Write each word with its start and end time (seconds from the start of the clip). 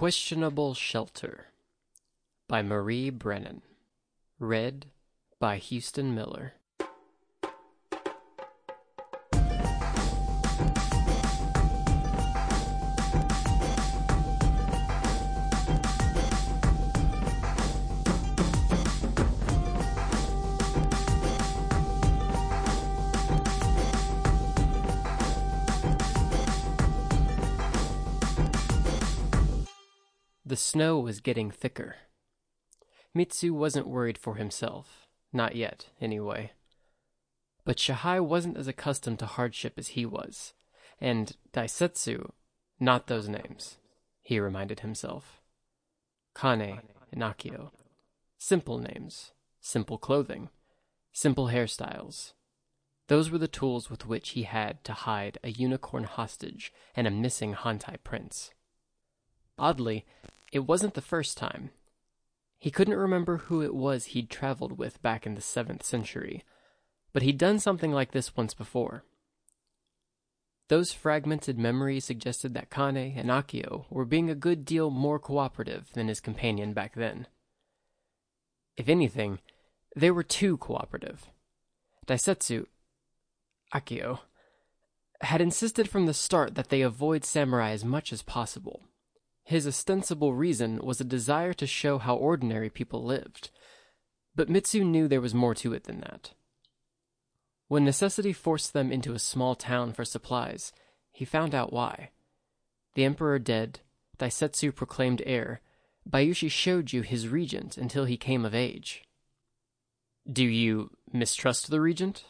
Questionable 0.00 0.72
Shelter 0.72 1.48
by 2.48 2.62
Marie 2.62 3.10
Brennan. 3.10 3.60
Read 4.38 4.86
by 5.38 5.58
Houston 5.58 6.14
Miller. 6.14 6.54
Snow 30.70 31.00
was 31.00 31.18
getting 31.20 31.50
thicker. 31.50 31.96
Mitsu 33.12 33.52
wasn't 33.52 33.88
worried 33.88 34.16
for 34.16 34.36
himself. 34.36 35.08
Not 35.32 35.56
yet, 35.56 35.88
anyway. 36.00 36.52
But 37.64 37.80
Shahai 37.80 38.20
wasn't 38.20 38.56
as 38.56 38.68
accustomed 38.68 39.18
to 39.18 39.26
hardship 39.26 39.74
as 39.78 39.88
he 39.88 40.06
was. 40.06 40.54
And 41.00 41.36
Daisetsu, 41.52 42.30
not 42.78 43.08
those 43.08 43.28
names, 43.28 43.78
he 44.22 44.38
reminded 44.38 44.78
himself. 44.78 45.40
Kane 46.40 46.82
and 47.10 47.20
Akio. 47.20 47.72
Simple 48.38 48.78
names, 48.78 49.32
simple 49.60 49.98
clothing, 49.98 50.50
simple 51.12 51.48
hairstyles. 51.48 52.34
Those 53.08 53.28
were 53.28 53.38
the 53.38 53.48
tools 53.48 53.90
with 53.90 54.06
which 54.06 54.30
he 54.30 54.44
had 54.44 54.84
to 54.84 54.92
hide 54.92 55.36
a 55.42 55.50
unicorn 55.50 56.04
hostage 56.04 56.72
and 56.94 57.08
a 57.08 57.10
missing 57.10 57.54
Hantei 57.54 57.96
prince. 58.04 58.52
Oddly, 59.58 60.06
it 60.52 60.60
wasn't 60.60 60.94
the 60.94 61.00
first 61.00 61.36
time. 61.36 61.70
He 62.58 62.70
couldn't 62.70 62.96
remember 62.96 63.38
who 63.38 63.62
it 63.62 63.74
was 63.74 64.06
he'd 64.06 64.28
traveled 64.28 64.78
with 64.78 65.00
back 65.02 65.26
in 65.26 65.34
the 65.34 65.40
7th 65.40 65.82
century, 65.82 66.44
but 67.12 67.22
he'd 67.22 67.38
done 67.38 67.58
something 67.58 67.92
like 67.92 68.12
this 68.12 68.36
once 68.36 68.54
before. 68.54 69.04
Those 70.68 70.92
fragmented 70.92 71.58
memories 71.58 72.04
suggested 72.04 72.54
that 72.54 72.70
Kane 72.70 72.96
and 72.96 73.28
Akio 73.28 73.86
were 73.90 74.04
being 74.04 74.30
a 74.30 74.36
good 74.36 74.64
deal 74.64 74.90
more 74.90 75.18
cooperative 75.18 75.92
than 75.94 76.06
his 76.06 76.20
companion 76.20 76.72
back 76.72 76.94
then. 76.94 77.26
If 78.76 78.88
anything, 78.88 79.40
they 79.96 80.10
were 80.10 80.22
too 80.22 80.56
cooperative. 80.58 81.26
Daisetsu, 82.06 82.66
Akio, 83.74 84.20
had 85.22 85.40
insisted 85.40 85.88
from 85.88 86.06
the 86.06 86.14
start 86.14 86.54
that 86.54 86.68
they 86.68 86.82
avoid 86.82 87.24
samurai 87.24 87.70
as 87.70 87.84
much 87.84 88.12
as 88.12 88.22
possible. 88.22 88.82
His 89.50 89.66
ostensible 89.66 90.32
reason 90.32 90.78
was 90.78 91.00
a 91.00 91.04
desire 91.04 91.52
to 91.54 91.66
show 91.66 91.98
how 91.98 92.14
ordinary 92.14 92.70
people 92.70 93.02
lived. 93.02 93.50
But 94.36 94.48
Mitsu 94.48 94.84
knew 94.84 95.08
there 95.08 95.20
was 95.20 95.34
more 95.34 95.56
to 95.56 95.72
it 95.72 95.82
than 95.84 95.98
that. 96.02 96.34
When 97.66 97.84
necessity 97.84 98.32
forced 98.32 98.72
them 98.72 98.92
into 98.92 99.12
a 99.12 99.18
small 99.18 99.56
town 99.56 99.92
for 99.92 100.04
supplies, 100.04 100.72
he 101.10 101.24
found 101.24 101.52
out 101.52 101.72
why. 101.72 102.10
The 102.94 103.02
emperor 103.02 103.40
dead, 103.40 103.80
Daisetsu 104.18 104.72
proclaimed 104.72 105.20
heir, 105.26 105.62
Bayushi 106.08 106.48
Shoju 106.48 107.04
his 107.04 107.26
regent 107.26 107.76
until 107.76 108.04
he 108.04 108.16
came 108.16 108.44
of 108.44 108.54
age. 108.54 109.02
Do 110.32 110.44
you 110.44 110.90
mistrust 111.12 111.70
the 111.70 111.80
regent? 111.80 112.22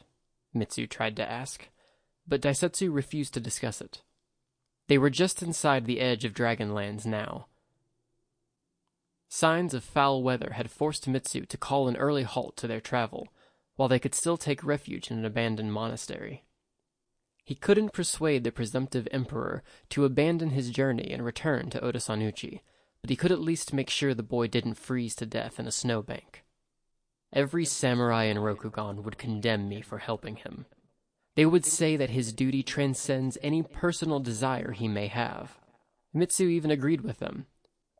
Mitsu 0.54 0.86
tried 0.86 1.16
to 1.16 1.30
ask, 1.30 1.68
but 2.26 2.40
Daisetsu 2.40 2.90
refused 2.90 3.34
to 3.34 3.40
discuss 3.40 3.82
it. 3.82 4.00
They 4.90 4.98
were 4.98 5.08
just 5.08 5.40
inside 5.40 5.86
the 5.86 6.00
edge 6.00 6.24
of 6.24 6.34
Dragonlands 6.34 7.06
now. 7.06 7.46
Signs 9.28 9.72
of 9.72 9.84
foul 9.84 10.20
weather 10.20 10.54
had 10.54 10.68
forced 10.68 11.06
Mitsu 11.06 11.46
to 11.46 11.56
call 11.56 11.86
an 11.86 11.96
early 11.96 12.24
halt 12.24 12.56
to 12.56 12.66
their 12.66 12.80
travel, 12.80 13.28
while 13.76 13.88
they 13.88 14.00
could 14.00 14.16
still 14.16 14.36
take 14.36 14.64
refuge 14.64 15.08
in 15.08 15.18
an 15.18 15.24
abandoned 15.24 15.72
monastery. 15.72 16.42
He 17.44 17.54
couldn't 17.54 17.92
persuade 17.92 18.42
the 18.42 18.50
presumptive 18.50 19.06
emperor 19.12 19.62
to 19.90 20.04
abandon 20.04 20.50
his 20.50 20.70
journey 20.70 21.12
and 21.12 21.24
return 21.24 21.70
to 21.70 21.80
Otosan 21.80 22.20
Uchi, 22.20 22.60
but 23.00 23.10
he 23.10 23.16
could 23.16 23.30
at 23.30 23.38
least 23.38 23.72
make 23.72 23.90
sure 23.90 24.12
the 24.12 24.24
boy 24.24 24.48
didn't 24.48 24.74
freeze 24.74 25.14
to 25.14 25.24
death 25.24 25.60
in 25.60 25.68
a 25.68 25.70
snowbank. 25.70 26.42
Every 27.32 27.64
samurai 27.64 28.24
in 28.24 28.38
Rokugan 28.38 29.04
would 29.04 29.18
condemn 29.18 29.68
me 29.68 29.82
for 29.82 29.98
helping 29.98 30.34
him, 30.34 30.66
they 31.36 31.46
would 31.46 31.64
say 31.64 31.96
that 31.96 32.10
his 32.10 32.32
duty 32.32 32.62
transcends 32.62 33.38
any 33.42 33.62
personal 33.62 34.20
desire 34.20 34.72
he 34.72 34.88
may 34.88 35.06
have. 35.06 35.58
Mitsu 36.12 36.48
even 36.48 36.70
agreed 36.70 37.02
with 37.02 37.18
them. 37.18 37.46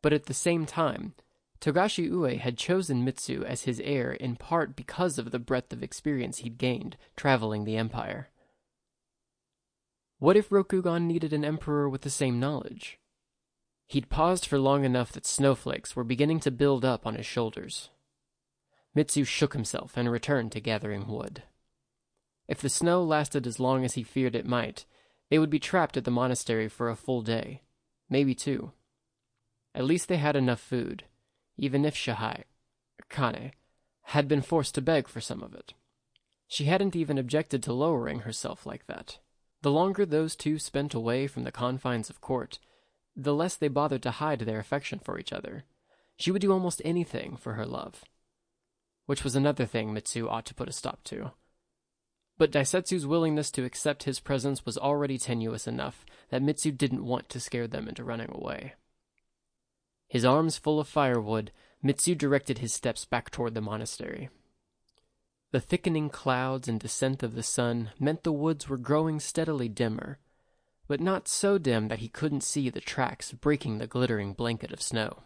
But 0.01 0.13
at 0.13 0.25
the 0.25 0.33
same 0.33 0.65
time, 0.65 1.13
Togashi 1.61 2.05
Ue 2.05 2.39
had 2.39 2.57
chosen 2.57 3.05
Mitsu 3.05 3.43
as 3.45 3.63
his 3.63 3.79
heir 3.81 4.11
in 4.11 4.35
part 4.35 4.75
because 4.75 5.19
of 5.19 5.31
the 5.31 5.39
breadth 5.39 5.71
of 5.71 5.83
experience 5.83 6.39
he'd 6.39 6.57
gained 6.57 6.97
traveling 7.15 7.63
the 7.63 7.77
empire. 7.77 8.29
What 10.17 10.35
if 10.35 10.49
Rokugan 10.49 11.03
needed 11.03 11.33
an 11.33 11.45
emperor 11.45 11.87
with 11.87 12.01
the 12.01 12.09
same 12.09 12.39
knowledge? 12.39 12.99
He'd 13.87 14.09
paused 14.09 14.45
for 14.45 14.59
long 14.59 14.85
enough 14.85 15.11
that 15.11 15.25
snowflakes 15.25 15.95
were 15.95 16.03
beginning 16.03 16.39
to 16.41 16.51
build 16.51 16.83
up 16.83 17.05
on 17.05 17.15
his 17.15 17.25
shoulders. 17.25 17.89
Mitsu 18.95 19.23
shook 19.23 19.53
himself 19.53 19.95
and 19.95 20.11
returned 20.11 20.51
to 20.53 20.59
gathering 20.59 21.07
wood. 21.07 21.43
If 22.51 22.59
the 22.59 22.67
snow 22.67 23.01
lasted 23.01 23.47
as 23.47 23.61
long 23.61 23.85
as 23.85 23.93
he 23.93 24.03
feared 24.03 24.35
it 24.35 24.45
might, 24.45 24.83
they 25.29 25.39
would 25.39 25.49
be 25.49 25.57
trapped 25.57 25.95
at 25.95 26.03
the 26.03 26.11
monastery 26.11 26.67
for 26.67 26.89
a 26.89 26.97
full 26.97 27.21
day, 27.21 27.61
maybe 28.09 28.35
two. 28.35 28.73
At 29.73 29.85
least 29.85 30.09
they 30.09 30.17
had 30.17 30.35
enough 30.35 30.59
food, 30.59 31.05
even 31.55 31.85
if 31.85 31.95
Shahai, 31.95 32.43
Kane, 33.09 33.53
had 34.01 34.27
been 34.27 34.41
forced 34.41 34.75
to 34.75 34.81
beg 34.81 35.07
for 35.07 35.21
some 35.21 35.41
of 35.41 35.53
it. 35.53 35.73
She 36.45 36.65
hadn't 36.65 36.93
even 36.93 37.17
objected 37.17 37.63
to 37.63 37.73
lowering 37.73 38.19
herself 38.19 38.65
like 38.65 38.85
that. 38.87 39.19
The 39.61 39.71
longer 39.71 40.05
those 40.05 40.35
two 40.35 40.59
spent 40.59 40.93
away 40.93 41.27
from 41.27 41.45
the 41.45 41.53
confines 41.53 42.09
of 42.09 42.19
court, 42.19 42.59
the 43.15 43.33
less 43.33 43.55
they 43.55 43.69
bothered 43.69 44.03
to 44.03 44.11
hide 44.11 44.41
their 44.41 44.59
affection 44.59 44.99
for 44.99 45.17
each 45.17 45.31
other. 45.31 45.63
She 46.17 46.31
would 46.31 46.41
do 46.41 46.51
almost 46.51 46.81
anything 46.83 47.37
for 47.37 47.53
her 47.53 47.65
love. 47.65 48.03
Which 49.05 49.23
was 49.23 49.37
another 49.37 49.65
thing 49.65 49.93
Mitsu 49.93 50.27
ought 50.27 50.45
to 50.47 50.53
put 50.53 50.67
a 50.67 50.73
stop 50.73 51.01
to. 51.05 51.31
But 52.41 52.49
Daisetsu's 52.49 53.05
willingness 53.05 53.51
to 53.51 53.65
accept 53.65 54.05
his 54.05 54.19
presence 54.19 54.65
was 54.65 54.75
already 54.75 55.19
tenuous 55.19 55.67
enough 55.67 56.03
that 56.31 56.41
Mitsu 56.41 56.71
didn't 56.71 57.05
want 57.05 57.29
to 57.29 57.39
scare 57.39 57.67
them 57.67 57.87
into 57.87 58.03
running 58.03 58.31
away. 58.31 58.73
His 60.07 60.25
arms 60.25 60.57
full 60.57 60.79
of 60.79 60.87
firewood, 60.87 61.51
Mitsu 61.83 62.15
directed 62.15 62.57
his 62.57 62.73
steps 62.73 63.05
back 63.05 63.29
toward 63.29 63.53
the 63.53 63.61
monastery. 63.61 64.31
The 65.51 65.59
thickening 65.59 66.09
clouds 66.09 66.67
and 66.67 66.79
descent 66.79 67.21
of 67.21 67.35
the 67.35 67.43
sun 67.43 67.91
meant 67.99 68.23
the 68.23 68.31
woods 68.31 68.67
were 68.67 68.75
growing 68.75 69.19
steadily 69.19 69.69
dimmer, 69.69 70.17
but 70.87 70.99
not 70.99 71.27
so 71.27 71.59
dim 71.59 71.89
that 71.89 71.99
he 71.99 72.09
couldn't 72.09 72.41
see 72.41 72.71
the 72.71 72.81
tracks 72.81 73.31
breaking 73.33 73.77
the 73.77 73.85
glittering 73.85 74.33
blanket 74.33 74.71
of 74.71 74.81
snow. 74.81 75.21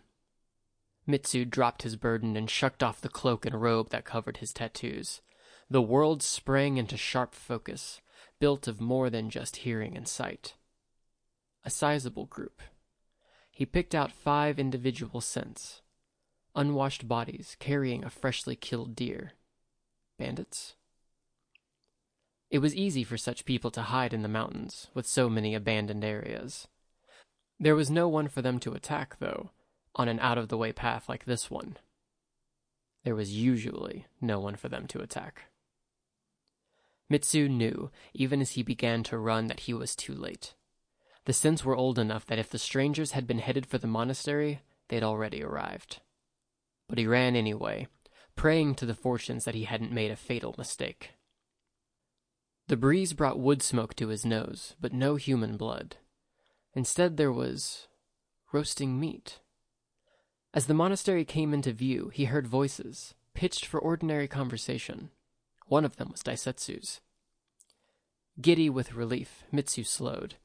Mitsu 1.08 1.46
dropped 1.46 1.84
his 1.84 1.96
burden 1.96 2.36
and 2.36 2.50
shucked 2.50 2.84
off 2.84 3.00
the 3.00 3.08
cloak 3.08 3.46
and 3.46 3.62
robe 3.62 3.90
that 3.92 4.04
covered 4.04 4.40
his 4.40 4.52
tattoos. 4.52 5.22
The 5.70 5.82
world 5.82 6.22
sprang 6.22 6.78
into 6.78 6.96
sharp 6.96 7.34
focus, 7.34 8.02
built 8.40 8.68
of 8.68 8.80
more 8.80 9.10
than 9.10 9.32
just 9.32 9.58
hearing 9.58 9.98
and 9.98 10.08
sight. 10.08 10.54
A 11.64 11.72
sizable 11.72 12.26
group. 12.26 12.62
He 13.52 13.66
picked 13.66 13.96
out 13.96 14.12
five 14.12 14.60
individual 14.60 15.22
scents. 15.22 15.82
Unwashed 16.56 17.08
bodies 17.08 17.58
carrying 17.60 18.04
a 18.04 18.10
freshly 18.12 18.56
killed 18.56 18.96
deer. 18.96 19.32
Bandits? 20.20 20.76
It 22.52 22.60
was 22.60 22.76
easy 22.76 23.04
for 23.04 23.18
such 23.18 23.44
people 23.46 23.72
to 23.72 23.82
hide 23.82 24.14
in 24.14 24.22
the 24.22 24.30
mountains, 24.30 24.88
with 24.94 25.08
so 25.08 25.30
many 25.30 25.56
abandoned 25.56 26.06
areas. 26.06 26.68
There 27.60 27.76
was 27.76 27.90
no 27.90 28.08
one 28.08 28.28
for 28.28 28.42
them 28.42 28.60
to 28.60 28.74
attack, 28.74 29.18
though, 29.20 29.50
on 29.96 30.08
an 30.08 30.20
out 30.20 30.38
of 30.38 30.50
the 30.50 30.58
way 30.58 30.72
path 30.72 31.10
like 31.10 31.26
this 31.26 31.50
one. 31.50 31.78
There 33.04 33.16
was 33.16 33.34
usually 33.34 34.06
no 34.22 34.40
one 34.40 34.56
for 34.56 34.70
them 34.70 34.86
to 34.88 35.00
attack. 35.00 35.46
Mitsu 37.10 37.48
knew, 37.48 37.92
even 38.14 38.42
as 38.42 38.52
he 38.52 38.64
began 38.64 39.04
to 39.04 39.18
run, 39.18 39.48
that 39.48 39.62
he 39.62 39.74
was 39.74 39.96
too 39.96 40.14
late. 40.14 40.56
The 41.26 41.34
scents 41.34 41.64
were 41.64 41.76
old 41.76 42.00
enough 42.00 42.26
that 42.28 42.40
if 42.40 42.50
the 42.50 42.60
strangers 42.60 43.12
had 43.12 43.28
been 43.28 43.40
headed 43.40 43.66
for 43.66 43.78
the 43.78 43.88
monastery, 43.88 44.62
they'd 44.90 45.04
already 45.04 45.44
arrived. 45.44 46.02
But 46.88 46.98
he 46.98 47.08
ran 47.08 47.36
anyway, 47.36 47.88
praying 48.36 48.76
to 48.76 48.86
the 48.86 48.94
fortunes 48.94 49.46
that 49.46 49.56
he 49.56 49.64
hadn't 49.64 49.92
made 49.92 50.12
a 50.12 50.16
fatal 50.16 50.56
mistake. 50.58 51.12
The 52.68 52.78
breeze 52.78 53.14
brought 53.14 53.40
wood 53.40 53.62
smoke 53.62 53.96
to 53.96 54.08
his 54.08 54.26
nose, 54.26 54.76
but 54.80 54.94
no 54.94 55.16
human 55.16 55.58
blood. 55.58 55.98
Instead, 56.74 57.18
there 57.18 57.32
was 57.32 57.88
roasting 58.52 59.00
meat. 59.00 59.40
As 60.54 60.68
the 60.68 60.74
monastery 60.74 61.26
came 61.26 61.54
into 61.54 61.72
view, 61.72 62.10
he 62.14 62.26
heard 62.26 62.48
voices, 62.48 63.14
pitched 63.34 63.66
for 63.66 63.80
ordinary 63.80 64.28
conversation. 64.28 65.10
One 65.68 65.86
of 65.86 65.98
them 65.98 66.10
was 66.12 66.22
Daisetsu's. 66.22 67.02
Giddy 68.40 68.70
with 68.70 68.94
relief, 68.94 69.44
Mitsu 69.52 69.84
slowed. 69.84 70.36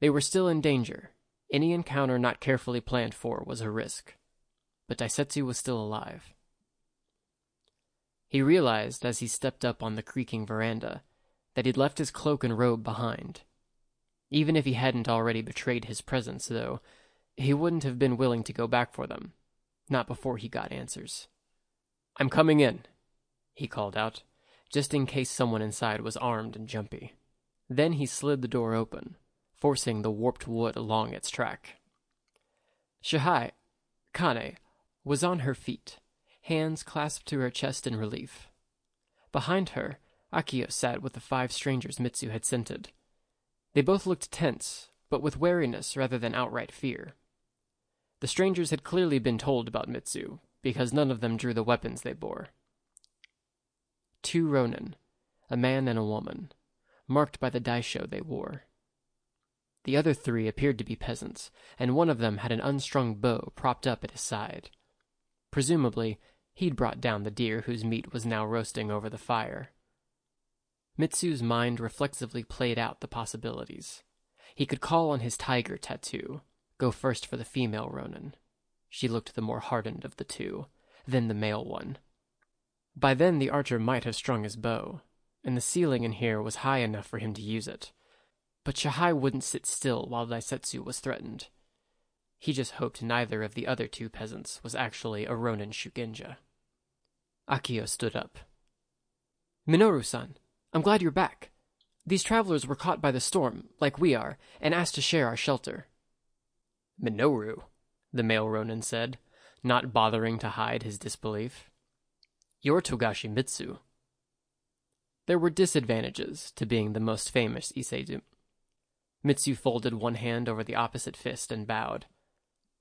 They 0.00 0.10
were 0.10 0.20
still 0.20 0.48
in 0.48 0.60
danger, 0.60 1.10
Any 1.52 1.72
encounter 1.72 2.18
not 2.18 2.40
carefully 2.40 2.80
planned 2.80 3.14
for 3.14 3.42
was 3.44 3.60
a 3.60 3.70
risk. 3.70 4.14
But 4.86 4.98
Daisetsu 4.98 5.44
was 5.44 5.58
still 5.58 5.80
alive. 5.80 6.32
He 8.28 8.40
realized 8.40 9.04
as 9.04 9.18
he 9.18 9.26
stepped 9.26 9.64
up 9.64 9.82
on 9.82 9.96
the 9.96 10.02
creaking 10.02 10.46
veranda 10.46 11.02
that 11.54 11.66
he'd 11.66 11.76
left 11.76 11.98
his 11.98 12.12
cloak 12.12 12.44
and 12.44 12.56
robe 12.56 12.84
behind. 12.84 13.42
Even 14.30 14.54
if 14.54 14.64
he 14.64 14.74
hadn't 14.74 15.08
already 15.08 15.42
betrayed 15.42 15.86
his 15.86 16.00
presence, 16.00 16.46
though, 16.46 16.80
he 17.36 17.52
wouldn't 17.52 17.82
have 17.82 17.98
been 17.98 18.16
willing 18.16 18.44
to 18.44 18.52
go 18.52 18.68
back 18.68 18.94
for 18.94 19.08
them. 19.08 19.32
Not 19.88 20.06
before 20.06 20.36
he 20.36 20.48
got 20.48 20.70
answers. 20.70 21.26
I'm 22.16 22.30
coming 22.30 22.60
in, 22.60 22.80
he 23.52 23.66
called 23.66 23.96
out, 23.96 24.22
just 24.70 24.94
in 24.94 25.04
case 25.04 25.30
someone 25.30 25.62
inside 25.62 26.00
was 26.00 26.16
armed 26.16 26.56
and 26.56 26.68
jumpy. 26.68 27.14
Then 27.68 27.94
he 27.94 28.06
slid 28.06 28.40
the 28.40 28.48
door 28.48 28.74
open, 28.74 29.16
forcing 29.54 30.02
the 30.02 30.10
warped 30.10 30.46
wood 30.48 30.76
along 30.76 31.12
its 31.12 31.30
track. 31.30 31.80
Shahai, 33.02 33.52
Kane, 34.14 34.56
was 35.04 35.24
on 35.24 35.40
her 35.40 35.54
feet, 35.54 35.98
hands 36.42 36.82
clasped 36.82 37.26
to 37.26 37.38
her 37.40 37.50
chest 37.50 37.86
in 37.86 37.96
relief. 37.96 38.48
Behind 39.32 39.70
her, 39.70 39.98
Akio 40.32 40.70
sat 40.70 41.02
with 41.02 41.14
the 41.14 41.20
five 41.20 41.52
strangers 41.52 42.00
Mitsu 42.00 42.30
had 42.30 42.44
scented. 42.44 42.90
They 43.74 43.82
both 43.82 44.06
looked 44.06 44.30
tense, 44.30 44.90
but 45.08 45.22
with 45.22 45.38
wariness 45.38 45.96
rather 45.96 46.18
than 46.18 46.34
outright 46.34 46.72
fear. 46.72 47.14
The 48.20 48.28
strangers 48.28 48.70
had 48.70 48.84
clearly 48.84 49.18
been 49.18 49.38
told 49.38 49.66
about 49.66 49.88
Mitsu, 49.88 50.38
because 50.62 50.92
none 50.92 51.10
of 51.10 51.20
them 51.20 51.36
drew 51.36 51.54
the 51.54 51.62
weapons 51.62 52.02
they 52.02 52.12
bore. 52.12 52.48
Two 54.22 54.48
ronin, 54.48 54.96
a 55.48 55.56
man 55.56 55.88
and 55.88 55.98
a 55.98 56.04
woman, 56.04 56.52
marked 57.08 57.40
by 57.40 57.50
the 57.50 57.60
daisho 57.60 58.08
they 58.08 58.20
wore. 58.20 58.64
The 59.84 59.96
other 59.96 60.12
three 60.12 60.46
appeared 60.46 60.78
to 60.78 60.84
be 60.84 60.96
peasants, 60.96 61.50
and 61.78 61.94
one 61.94 62.10
of 62.10 62.18
them 62.18 62.38
had 62.38 62.52
an 62.52 62.60
unstrung 62.60 63.14
bow 63.14 63.52
propped 63.56 63.86
up 63.86 64.04
at 64.04 64.10
his 64.10 64.20
side. 64.20 64.70
Presumably, 65.50 66.20
he'd 66.52 66.76
brought 66.76 67.00
down 67.00 67.22
the 67.22 67.30
deer 67.30 67.62
whose 67.62 67.84
meat 67.84 68.12
was 68.12 68.26
now 68.26 68.44
roasting 68.44 68.90
over 68.90 69.08
the 69.08 69.18
fire. 69.18 69.70
Mitsu's 70.98 71.42
mind 71.42 71.80
reflexively 71.80 72.44
played 72.44 72.78
out 72.78 73.00
the 73.00 73.08
possibilities. 73.08 74.02
He 74.54 74.66
could 74.66 74.82
call 74.82 75.10
on 75.10 75.20
his 75.20 75.38
tiger 75.38 75.78
tattoo, 75.78 76.42
go 76.76 76.90
first 76.90 77.26
for 77.26 77.38
the 77.38 77.44
female 77.44 77.88
Ronin. 77.88 78.34
She 78.90 79.08
looked 79.08 79.34
the 79.34 79.40
more 79.40 79.60
hardened 79.60 80.04
of 80.04 80.16
the 80.16 80.24
two, 80.24 80.66
then 81.06 81.28
the 81.28 81.34
male 81.34 81.64
one. 81.64 81.96
By 82.96 83.14
then 83.14 83.38
the 83.38 83.50
archer 83.50 83.78
might 83.78 84.04
have 84.04 84.16
strung 84.16 84.44
his 84.44 84.56
bow, 84.56 85.00
and 85.44 85.56
the 85.56 85.60
ceiling 85.60 86.04
in 86.04 86.12
here 86.12 86.42
was 86.42 86.56
high 86.56 86.78
enough 86.78 87.06
for 87.06 87.18
him 87.18 87.32
to 87.34 87.42
use 87.42 87.68
it. 87.68 87.92
But 88.64 88.76
Shahai 88.76 89.12
wouldn't 89.12 89.44
sit 89.44 89.64
still 89.64 90.06
while 90.06 90.26
Daisetsu 90.26 90.84
was 90.84 91.00
threatened. 91.00 91.48
He 92.38 92.52
just 92.52 92.72
hoped 92.72 93.02
neither 93.02 93.42
of 93.42 93.54
the 93.54 93.66
other 93.66 93.86
two 93.86 94.08
peasants 94.08 94.60
was 94.62 94.74
actually 94.74 95.26
a 95.26 95.34
Ronin 95.34 95.70
Shugenja. 95.70 96.36
Akio 97.48 97.88
stood 97.88 98.16
up. 98.16 98.38
Minoru-san, 99.68 100.36
I'm 100.72 100.82
glad 100.82 101.02
you're 101.02 101.10
back. 101.10 101.50
These 102.06 102.22
travelers 102.22 102.66
were 102.66 102.76
caught 102.76 103.00
by 103.00 103.10
the 103.10 103.20
storm, 103.20 103.68
like 103.80 103.98
we 103.98 104.14
are, 104.14 104.38
and 104.60 104.74
asked 104.74 104.94
to 104.96 105.02
share 105.02 105.26
our 105.26 105.36
shelter. 105.36 105.86
Minoru, 107.02 107.62
the 108.12 108.22
male 108.22 108.48
Ronin 108.48 108.82
said, 108.82 109.18
not 109.62 109.92
bothering 109.92 110.38
to 110.40 110.50
hide 110.50 110.82
his 110.82 110.98
disbelief. 110.98 111.69
You're 112.62 112.82
Togashi 112.82 113.30
Mitsu. 113.30 113.78
There 115.26 115.38
were 115.38 115.48
disadvantages 115.48 116.52
to 116.56 116.66
being 116.66 116.92
the 116.92 117.00
most 117.00 117.30
famous 117.30 117.72
Ise 117.74 117.90
Zumi. 117.90 118.20
Mitsu 119.22 119.54
folded 119.54 119.94
one 119.94 120.16
hand 120.16 120.46
over 120.46 120.62
the 120.62 120.74
opposite 120.74 121.16
fist 121.16 121.50
and 121.50 121.66
bowed. 121.66 122.04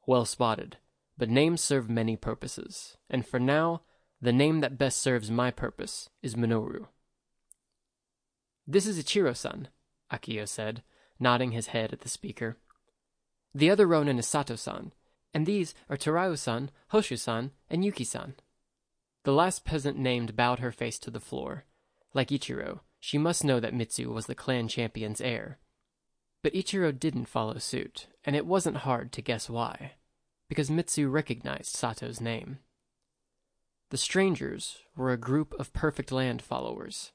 Well 0.06 0.26
spotted, 0.26 0.78
but 1.18 1.30
names 1.30 1.62
serve 1.62 1.90
many 1.90 2.18
purposes, 2.18 2.98
and 3.10 3.26
for 3.26 3.40
now, 3.40 3.84
the 4.22 4.34
name 4.34 4.60
that 4.60 4.78
best 4.78 5.00
serves 5.00 5.32
my 5.32 5.50
purpose 5.50 6.10
is 6.22 6.36
Minoru. 6.36 6.88
This 8.68 8.86
is 8.86 9.02
Ichiro-san, 9.02 9.70
Akio 10.12 10.46
said, 10.46 10.84
nodding 11.22 11.52
his 11.52 11.68
head 11.68 11.94
at 11.94 12.02
the 12.02 12.10
speaker. 12.10 12.58
The 13.56 13.70
other 13.70 13.88
Ronin 13.88 14.20
is 14.20 14.28
Sato-san, 14.28 14.92
and 15.34 15.46
these 15.46 15.74
are 15.90 15.96
Terao-san, 15.96 16.70
Hoshu-san, 16.92 17.52
and 17.70 17.86
Yuki-san. 17.86 18.36
The 19.24 19.34
last 19.34 19.66
peasant 19.66 19.98
named 19.98 20.36
bowed 20.36 20.60
her 20.60 20.72
face 20.72 20.98
to 21.00 21.12
the 21.12 21.20
floor. 21.20 21.66
Like 22.14 22.30
Ichiro, 22.30 22.80
she 23.00 23.18
must 23.18 23.44
know 23.44 23.60
that 23.60 23.74
Mitsu 23.74 24.12
was 24.12 24.26
the 24.26 24.36
clan 24.36 24.68
champion's 24.68 25.22
heir. 25.22 25.60
But 26.42 26.54
Ichiro 26.54 26.98
didn't 26.98 27.26
follow 27.26 27.58
suit, 27.58 28.08
and 28.24 28.36
it 28.36 28.46
wasn't 28.46 28.78
hard 28.78 29.12
to 29.14 29.22
guess 29.22 29.50
why, 29.50 29.94
because 30.48 30.72
Mitsu 30.72 31.10
recognized 31.10 31.76
Sato's 31.76 32.22
name. 32.22 32.60
The 33.90 33.98
strangers 33.98 34.78
were 34.96 35.12
a 35.12 35.18
group 35.18 35.54
of 35.60 35.74
Perfect 35.74 36.12
Land 36.12 36.42
followers. 36.42 37.12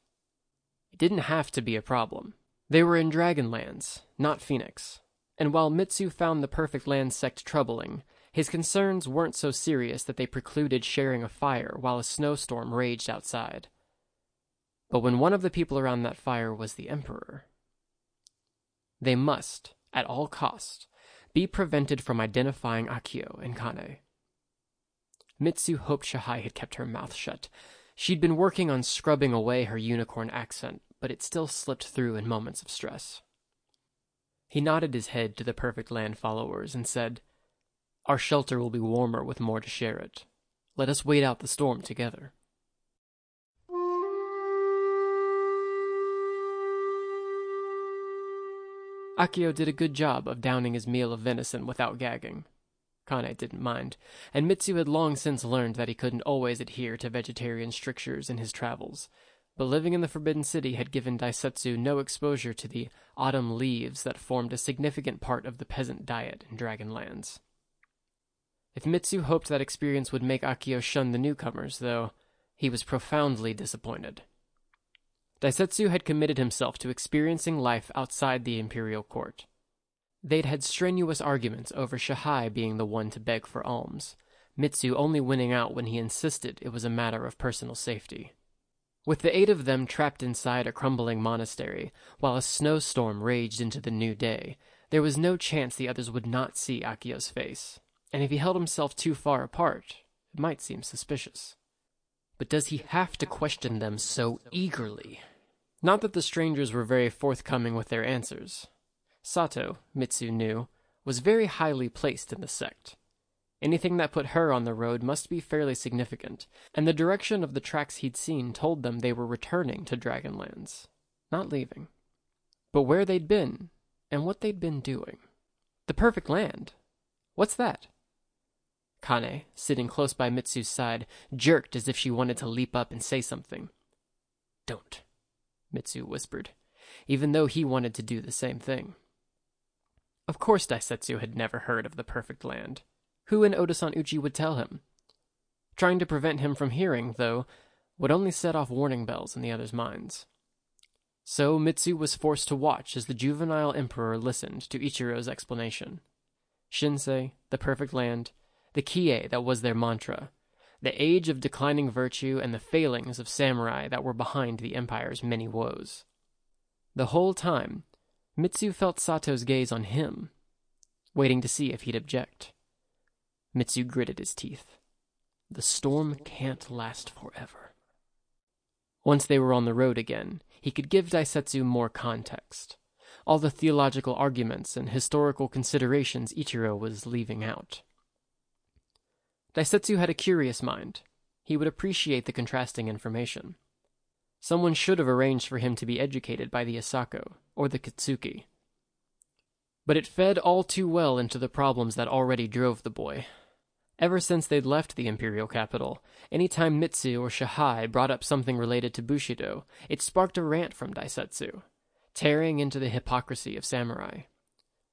It 0.93 0.99
didn't 0.99 1.19
have 1.19 1.51
to 1.53 1.63
be 1.63 1.77
a 1.77 1.83
problem. 1.83 2.35
They 2.69 2.83
were 2.83 2.97
in 2.97 3.11
Dragonlands, 3.11 4.01
not 4.19 4.41
Phoenix, 4.41 5.01
and 5.39 5.53
while 5.53 5.71
Mitsu 5.71 6.11
found 6.11 6.43
the 6.43 6.49
Perfect 6.49 6.87
Land 6.87 7.13
sect 7.13 7.47
troubling, 7.47 8.03
his 8.35 8.49
concerns 8.49 9.07
weren't 9.07 9.37
so 9.37 9.53
serious 9.53 10.03
that 10.03 10.17
they 10.17 10.27
precluded 10.27 10.85
sharing 10.85 11.23
a 11.23 11.29
fire 11.29 11.77
while 11.79 12.01
a 12.01 12.05
snowstorm 12.05 12.75
raged 12.75 13.09
outside. 13.09 13.69
But 14.91 15.05
when 15.05 15.21
one 15.21 15.33
of 15.33 15.41
the 15.41 15.51
people 15.51 15.79
around 15.79 16.03
that 16.03 16.17
fire 16.17 16.53
was 16.53 16.75
the 16.75 16.89
Emperor, 16.89 17.45
they 19.01 19.15
must, 19.15 19.75
at 19.93 20.05
all 20.07 20.27
cost, 20.27 20.89
be 21.33 21.47
prevented 21.47 22.01
from 22.01 22.21
identifying 22.21 22.89
Akio 22.89 23.41
and 23.41 23.57
Kane. 23.57 23.99
Mitsu 25.39 25.77
hoped 25.77 26.05
Shahai 26.05 26.41
had 26.41 26.55
kept 26.55 26.75
her 26.75 26.87
mouth 26.87 27.15
shut. 27.15 27.49
She'd 27.95 28.21
been 28.21 28.35
working 28.35 28.69
on 28.69 28.83
scrubbing 28.83 29.33
away 29.33 29.63
her 29.63 29.79
unicorn 29.79 30.29
accent, 30.31 30.83
but 31.01 31.13
it 31.13 31.23
still 31.23 31.47
slipped 31.47 31.87
through 31.87 32.17
in 32.17 32.27
moments 32.27 32.63
of 32.63 32.69
stress. 32.69 33.23
He 34.49 34.61
nodded 34.61 34.93
his 34.93 35.09
head 35.09 35.37
to 35.37 35.45
the 35.45 35.55
Perfect 35.55 35.93
Land 35.93 36.19
followers 36.19 36.75
and 36.75 36.85
said, 36.85 37.21
Our 38.07 38.19
shelter 38.19 38.59
will 38.59 38.71
be 38.71 38.79
warmer 38.79 39.25
with 39.25 39.41
more 39.41 39.61
to 39.61 39.69
share 39.69 39.97
it. 39.97 40.25
Let 40.77 40.89
us 40.89 41.05
wait 41.05 41.25
out 41.25 41.39
the 41.39 41.49
storm 41.49 41.81
together. 41.81 42.33
Akio 49.19 49.55
did 49.55 49.69
a 49.69 49.73
good 49.73 49.95
job 49.95 50.27
of 50.27 50.41
downing 50.41 50.75
his 50.75 50.87
meal 50.87 51.13
of 51.13 51.21
venison 51.21 51.67
without 51.67 51.99
gagging. 51.99 52.45
Kane 53.09 53.35
didn't 53.37 53.63
mind, 53.63 53.97
and 54.33 54.49
Mitsu 54.49 54.75
had 54.75 54.89
long 54.89 55.15
since 55.15 55.45
learned 55.45 55.77
that 55.77 55.89
he 55.89 55.95
couldn't 55.95 56.23
always 56.23 56.61
adhere 56.61 56.97
to 56.97 57.11
vegetarian 57.11 57.71
strictures 57.71 58.29
in 58.29 58.39
his 58.39 58.51
travels, 58.51 59.09
but 59.57 59.65
living 59.65 59.93
in 59.93 60.01
the 60.01 60.09
Forbidden 60.09 60.43
City 60.43 60.75
had 60.75 60.91
given 60.91 61.17
Daisetsu 61.17 61.79
no 61.79 62.01
exposure 62.01 62.53
to 62.55 62.67
the 62.67 62.89
autumn 63.17 63.57
leaves 63.57 64.03
that 64.03 64.19
formed 64.19 64.53
a 64.53 64.59
significant 64.59 65.21
part 65.21 65.47
of 65.47 65.59
the 65.59 65.67
peasant 65.67 66.05
diet 66.05 66.45
in 66.51 66.57
Dragonlands. 66.57 67.39
If 68.75 68.87
Mitsu 68.87 69.23
hoped 69.23 69.49
that 69.49 69.61
experience 69.61 70.11
would 70.11 70.23
make 70.23 70.43
Akio 70.43 70.83
shun 70.83 71.13
the 71.13 71.19
newcomers, 71.19 71.79
though, 71.79 72.13
he 72.57 72.69
was 72.69 72.83
profoundly 72.83 73.55
disappointed. 73.55 74.23
Daisetsu 75.41 75.91
had 75.91 76.05
committed 76.05 76.39
himself 76.39 76.79
to 76.79 76.89
experiencing 76.89 77.59
life 77.59 77.91
outside 77.95 78.45
the 78.45 78.59
imperial 78.59 79.03
court. 79.03 79.47
They'd 80.23 80.47
had 80.47 80.65
strenuous 80.65 81.21
arguments 81.21 81.73
over 81.77 81.99
Shahai 81.99 82.49
being 82.49 82.79
the 82.79 82.87
one 82.87 83.11
to 83.11 83.21
beg 83.21 83.47
for 83.47 83.65
alms, 83.67 84.17
Mitsu 84.57 84.95
only 84.97 85.21
winning 85.21 85.53
out 85.53 85.75
when 85.75 85.87
he 85.87 85.99
insisted 85.99 86.59
it 86.63 86.71
was 86.71 86.85
a 86.85 86.91
matter 86.91 87.27
of 87.27 87.39
personal 87.39 87.75
safety. 87.75 88.33
With 89.05 89.19
the 89.19 89.37
eight 89.37 89.51
of 89.51 89.67
them 89.67 89.87
trapped 89.87 90.23
inside 90.23 90.67
a 90.67 90.73
crumbling 90.73 91.21
monastery, 91.21 91.93
while 92.21 92.37
a 92.37 92.43
snowstorm 92.43 93.23
raged 93.23 93.61
into 93.61 93.81
the 93.81 93.91
new 93.91 94.15
day, 94.15 94.57
there 94.91 95.03
was 95.03 95.19
no 95.19 95.37
chance 95.37 95.77
the 95.77 95.89
others 95.89 96.11
would 96.11 96.27
not 96.27 96.57
see 96.57 96.81
Akio's 96.81 97.29
face, 97.29 97.81
and 98.15 98.23
if 98.23 98.31
he 98.31 98.37
held 98.37 98.55
himself 98.55 98.95
too 98.95 99.13
far 99.13 99.43
apart, 99.43 99.97
it 100.33 100.39
might 100.39 100.61
seem 100.61 100.85
suspicious. 100.85 101.57
But 102.39 102.49
does 102.49 102.69
he 102.69 102.85
have 102.87 103.19
to 103.19 103.27
question 103.27 103.81
them 103.81 103.99
so 103.99 104.39
eagerly? 104.53 105.19
Not 105.83 106.01
that 106.01 106.13
the 106.13 106.23
strangers 106.23 106.73
were 106.73 106.85
very 106.85 107.11
forthcoming 107.11 107.75
with 107.75 107.89
their 107.89 108.05
answers. 108.05 108.69
Sato, 109.25 109.79
Mitsu 109.97 110.31
knew, 110.31 110.69
was 111.05 111.19
very 111.19 111.47
highly 111.47 111.89
placed 111.89 112.33
in 112.33 112.41
the 112.41 112.47
sect. 112.47 112.95
Anything 113.61 113.97
that 113.97 114.13
put 114.13 114.27
her 114.27 114.53
on 114.53 114.63
the 114.63 114.75
road 114.75 115.03
must 115.03 115.29
be 115.29 115.41
fairly 115.41 115.75
significant, 115.75 116.47
and 116.73 116.87
the 116.87 116.93
direction 116.93 117.43
of 117.43 117.53
the 117.53 117.59
tracks 117.59 117.97
he'd 117.97 118.17
seen 118.17 118.53
told 118.53 118.85
them 118.85 119.01
they 119.01 119.13
were 119.13 119.27
returning 119.27 119.85
to 119.87 119.97
Dragonlands, 119.97 120.87
not 121.33 121.51
leaving. 121.51 121.89
But 122.73 122.83
where 122.83 123.05
they'd 123.05 123.27
been, 123.27 123.71
and 124.09 124.25
what 124.25 124.41
they'd 124.41 124.61
been 124.61 124.79
doing. 124.79 125.19
The 125.89 125.95
perfect 125.95 126.31
land? 126.31 126.75
What's 127.35 127.57
that? 127.57 127.89
Kane, 129.05 129.43
sitting 129.55 129.87
close 129.87 130.15
by 130.15 130.31
Mitsu's 130.31 130.69
side, 130.69 131.07
jerked 131.35 131.77
as 131.77 131.89
if 131.89 131.97
she 131.97 132.11
wanted 132.11 132.37
to 132.39 132.47
leap 132.47 132.75
up 132.75 132.91
and 132.91 133.03
say 133.03 133.21
something. 133.21 133.69
Don't, 134.67 135.03
Mitsu 135.71 136.07
whispered, 136.07 136.51
even 137.07 137.33
though 137.33 137.47
he 137.47 137.65
wanted 137.65 137.93
to 137.95 138.03
do 138.03 138.21
the 138.21 138.33
same 138.33 138.59
thing. 138.59 138.95
Of 140.27 140.39
course 140.39 140.67
Daisetsu 140.67 141.21
had 141.21 141.37
never 141.37 141.61
heard 141.61 141.85
of 141.85 141.97
the 141.97 142.05
perfect 142.05 142.45
land. 142.45 142.83
Who 143.27 143.45
in 143.45 143.53
Otosan 143.53 143.95
Uchi 143.97 144.19
would 144.19 144.35
tell 144.35 144.57
him? 144.57 144.81
Trying 145.77 145.99
to 145.99 146.07
prevent 146.07 146.41
him 146.41 146.55
from 146.55 146.71
hearing, 146.71 147.15
though, 147.19 147.47
would 147.99 148.11
only 148.11 148.31
set 148.31 148.57
off 148.57 148.71
warning 148.71 149.05
bells 149.05 149.37
in 149.37 149.43
the 149.43 149.53
others' 149.53 149.73
minds. 149.73 150.25
So 151.25 151.59
Mitsu 151.59 151.97
was 151.97 152.15
forced 152.15 152.49
to 152.49 152.57
watch 152.57 152.97
as 152.97 153.07
the 153.07 153.15
juvenile 153.15 153.73
emperor 153.73 154.17
listened 154.17 154.63
to 154.71 154.79
Ichiro's 154.79 155.29
explanation. 155.29 156.01
Shinsei, 156.71 157.33
the 157.51 157.59
perfect 157.59 157.93
land, 157.93 158.33
the 158.75 158.83
Kie 158.83 159.27
that 159.29 159.45
was 159.45 159.63
their 159.63 159.75
mantra, 159.75 160.31
the 160.83 161.03
age 161.03 161.29
of 161.29 161.41
declining 161.41 161.91
virtue 161.91 162.39
and 162.43 162.53
the 162.53 162.59
failings 162.59 163.19
of 163.19 163.29
samurai 163.29 163.89
that 163.89 164.05
were 164.05 164.13
behind 164.13 164.59
the 164.59 164.77
empire's 164.77 165.23
many 165.23 165.49
woes. 165.49 166.05
The 166.95 167.07
whole 167.07 167.35
time, 167.35 167.85
Mitsu 168.37 168.73
felt 168.73 169.01
Sato's 169.01 169.45
gaze 169.45 169.73
on 169.73 169.85
him, 169.85 170.31
waiting 171.15 171.41
to 171.41 171.49
see 171.49 171.73
if 171.73 171.83
he'd 171.83 171.97
object. 171.97 172.53
Mitsu 173.55 173.85
gritted 173.85 174.19
his 174.19 174.35
teeth. 174.35 174.79
The 175.51 175.63
storm 175.63 176.17
can't 176.17 176.71
last 176.71 177.11
forever. 177.11 177.75
Once 179.05 179.27
they 179.27 179.39
were 179.39 179.53
on 179.53 179.65
the 179.65 179.75
road 179.75 179.99
again, 179.99 180.43
he 180.61 180.71
could 180.71 180.89
give 180.89 181.11
Daisetsu 181.11 181.63
more 181.63 181.89
context. 181.89 182.77
All 183.27 183.39
the 183.39 183.51
theological 183.51 184.15
arguments 184.15 184.77
and 184.77 184.89
historical 184.89 185.49
considerations 185.49 186.33
Ichiro 186.33 186.79
was 186.79 187.07
leaving 187.07 187.45
out. 187.45 187.83
Daisetsu 189.55 189.99
had 189.99 190.11
a 190.11 190.15
curious 190.15 190.63
mind. 190.63 191.03
He 191.45 191.57
would 191.57 191.69
appreciate 191.69 192.25
the 192.25 192.33
contrasting 192.33 192.89
information. 192.89 193.55
Someone 194.41 194.75
should 194.75 194.99
have 194.99 195.09
arranged 195.09 195.49
for 195.49 195.59
him 195.59 195.75
to 195.77 195.87
be 195.87 196.01
educated 196.01 196.51
by 196.51 196.65
the 196.65 196.77
Asako 196.77 197.35
or 197.55 197.69
the 197.69 197.79
Kitsuki. 197.79 198.45
But 199.87 199.97
it 199.97 200.07
fed 200.07 200.39
all 200.39 200.65
too 200.65 200.89
well 200.89 201.19
into 201.19 201.39
the 201.39 201.49
problems 201.49 201.95
that 201.95 202.09
already 202.09 202.49
drove 202.49 202.83
the 202.83 202.91
boy. 202.91 203.27
Ever 203.99 204.19
since 204.19 204.47
they'd 204.47 204.67
left 204.67 204.97
the 204.97 205.07
imperial 205.07 205.47
capital, 205.47 206.03
any 206.33 206.49
time 206.49 206.81
Mitsu 206.81 207.23
or 207.23 207.31
Shahai 207.31 207.87
brought 207.87 208.11
up 208.11 208.25
something 208.25 208.57
related 208.57 208.93
to 208.95 209.03
Bushido, 209.03 209.67
it 209.89 210.03
sparked 210.03 210.37
a 210.37 210.43
rant 210.43 210.75
from 210.75 210.93
Daisetsu, 210.93 211.63
tearing 212.13 212.59
into 212.59 212.81
the 212.81 212.89
hypocrisy 212.89 213.57
of 213.57 213.65
samurai. 213.65 214.23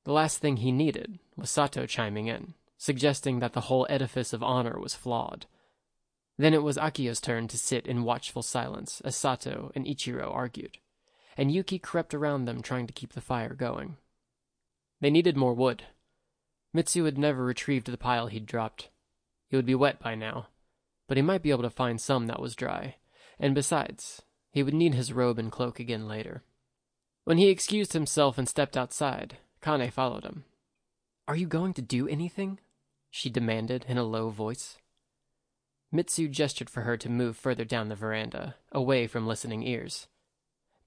The 0.04 0.14
last 0.14 0.38
thing 0.38 0.58
he 0.58 0.72
needed 0.72 1.20
was 1.36 1.50
Sato 1.50 1.86
chiming 1.86 2.28
in, 2.28 2.54
suggesting 2.82 3.38
that 3.38 3.54
the 3.54 3.62
whole 3.62 3.86
edifice 3.92 4.34
of 4.34 4.42
honor 4.42 4.80
was 4.80 4.96
flawed. 4.96 5.46
Then 6.40 6.52
it 6.52 6.64
was 6.64 6.80
Akio's 6.80 7.22
turn 7.22 7.48
to 7.50 7.58
sit 7.60 7.86
in 7.86 8.04
watchful 8.04 8.42
silence 8.42 9.02
as 9.06 9.16
Sato 9.16 9.72
and 9.76 9.86
Ichiro 9.86 10.34
argued, 10.34 10.80
and 11.38 11.52
Yuki 11.52 11.78
crept 11.78 12.12
around 12.16 12.46
them 12.46 12.64
trying 12.64 12.88
to 12.88 12.94
keep 12.94 13.14
the 13.14 13.22
fire 13.22 13.54
going. 13.54 13.98
They 15.00 15.12
needed 15.12 15.38
more 15.38 15.54
wood. 15.54 15.84
Mitsu 16.74 17.04
had 17.04 17.20
never 17.20 17.46
retrieved 17.46 17.86
the 17.86 17.98
pile 17.98 18.26
he'd 18.26 18.48
dropped. 18.48 18.90
It 19.52 19.58
would 19.58 19.68
be 19.68 19.76
wet 19.76 20.00
by 20.00 20.16
now, 20.16 20.48
but 21.08 21.18
he 21.18 21.22
might 21.22 21.44
be 21.44 21.52
able 21.52 21.62
to 21.62 21.70
find 21.70 22.02
some 22.02 22.26
that 22.26 22.42
was 22.42 22.56
dry, 22.56 22.96
and 23.40 23.54
besides, 23.54 24.24
he 24.50 24.64
would 24.64 24.74
need 24.74 24.96
his 24.96 25.14
robe 25.14 25.38
and 25.38 25.52
cloak 25.52 25.80
again 25.80 26.08
later. 26.08 26.42
When 27.26 27.38
he 27.38 27.50
excused 27.50 27.94
himself 27.94 28.40
and 28.40 28.50
stepped 28.50 28.76
outside, 28.76 29.38
Kane 29.62 29.92
followed 29.92 30.24
him. 30.24 30.46
Are 31.28 31.36
you 31.36 31.46
going 31.46 31.76
to 31.76 31.84
do 31.84 32.08
anything? 32.08 32.58
She 33.12 33.30
demanded 33.30 33.86
in 33.88 33.98
a 33.98 34.04
low 34.04 34.30
voice. 34.30 34.78
Mitsu 35.92 36.30
gestured 36.30 36.70
for 36.70 36.82
her 36.82 36.96
to 36.98 37.10
move 37.10 37.36
further 37.36 37.66
down 37.66 37.90
the 37.90 37.96
veranda, 37.96 38.56
away 38.72 39.06
from 39.06 39.28
listening 39.28 39.62
ears. 39.62 40.08